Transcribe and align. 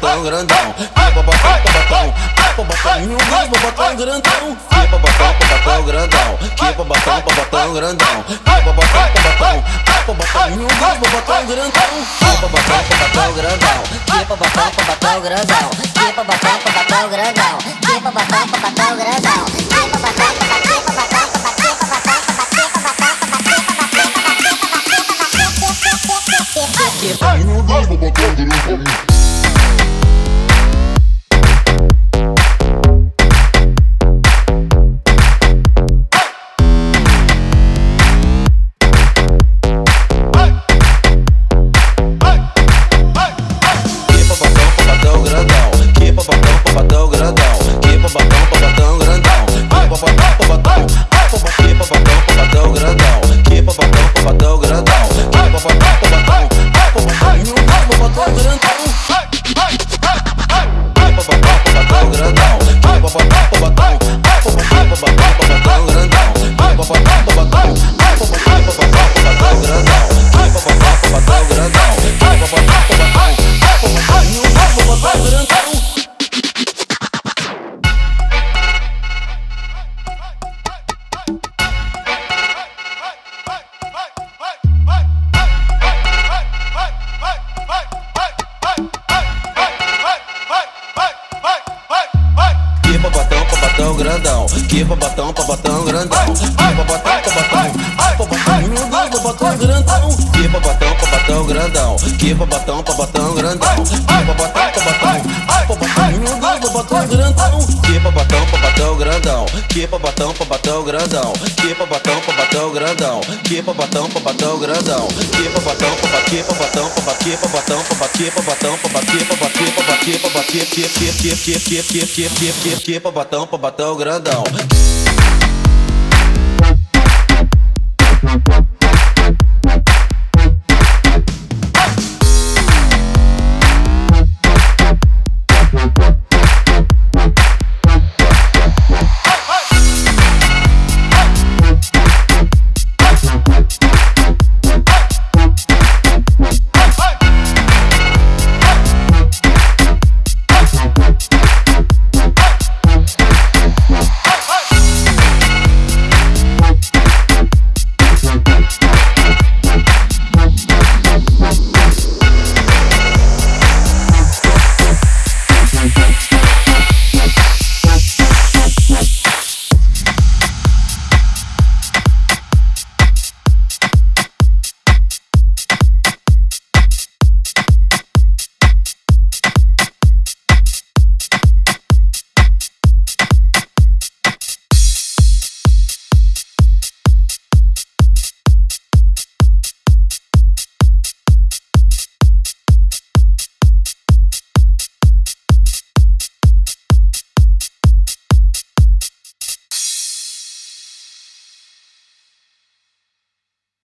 bobotão 0.00 0.22
grandão, 0.22 0.74
vem 0.78 1.12
bobotão, 1.12 1.60
bobotão, 1.62 2.14
bobotão, 2.56 2.94
vem 2.94 3.48
bobotão 3.48 3.96
grandão, 3.96 4.56
vem 4.72 4.86
bobotão, 4.88 5.34
bobotão 5.34 5.84
grandão, 5.84 6.38
que 6.56 6.72
bobotão, 6.72 7.20
bobotão 7.20 7.74
grandão, 7.74 8.24
vem 8.26 8.64
bobotão, 8.64 9.10
grandão, 9.12 9.64
bobotão, 10.06 10.40
grandão. 10.46 10.80
bobotão 10.96 11.46
grandão, 11.46 11.86
vem 12.20 12.36
bobotão, 12.40 12.80
bobotão 12.80 13.32
grandão, 13.34 13.82
que 14.06 14.24
bobotão, 14.24 14.70
bobotão 14.70 15.20
grandão, 15.20 15.70
que 15.70 16.12
bobotão, 16.12 16.58
bobotão 16.64 17.08
grandão, 17.10 17.58
que 17.58 18.00
bobotão, 18.00 18.46
bobotão 18.46 18.96
grandão. 18.96 19.09
Bacamba, 48.12 48.34
bacamba. 48.50 48.59
grandão. 94.00 94.46
Que 94.68 94.82
pra 94.82 94.96
babatão 94.96 95.84
grandão. 95.84 96.34
Que 96.34 96.46
babatão, 96.74 97.20
babatão. 97.26 97.70
Babatão, 98.16 99.22
babatão 99.22 99.56
grandão. 99.58 100.16
Que 100.32 100.48
batão 100.48 100.94
pra 100.96 101.06
babatão 101.06 101.46
grandão. 101.46 101.96
Que 102.18 102.34
babatão, 102.34 102.82
babatão 102.82 103.34
grandão. 103.34 103.84
Que 103.84 104.00
babatão, 104.24 104.72
babatão. 104.74 105.20
Babatão, 105.68 106.72
babatão 106.72 107.06
grandão 107.08 107.69
que 109.68 109.86
pra 109.86 109.98
batom, 109.98 110.32
pra 110.34 110.46
batom 110.46 110.82
grandão, 110.84 111.32
que 111.56 111.74
pra 111.74 111.86
batom, 111.86 112.20
pra 112.20 112.34
batom 112.34 112.70
grandão, 112.72 113.20
que 113.44 113.62
pra 113.62 113.74
batom, 113.74 114.08
pra 114.08 114.20
batom 114.20 114.58
grandão, 114.58 115.08
que 115.08 115.48
pra 115.50 115.60
batom, 115.60 115.94
pra 115.96 116.10
bater, 116.10 116.44
pra 116.44 116.54
batom, 116.54 116.88
pra 116.90 117.02
bater, 117.02 117.38
pra 117.38 117.48
batom, 117.48 117.82
pra 117.84 117.94
bater, 117.96 118.32
pra 118.32 118.42
batom, 118.42 118.78
pra 118.78 118.88
bater, 118.90 119.26
pra 119.26 119.36
bater, 119.36 119.72
pra 119.72 119.82
bater, 119.84 120.20
pra 120.20 120.30
bater, 120.30 120.66
que 120.66 120.82
que 120.88 121.12
que 121.12 121.36
que 121.36 121.60
que 121.60 122.02
que 122.02 122.28
que 122.28 122.52
que 122.52 122.80
que 122.80 123.00
pra 123.00 123.10
batom, 123.10 123.46
pra 123.46 123.58
batom 123.58 123.96
grandão. 123.96 124.44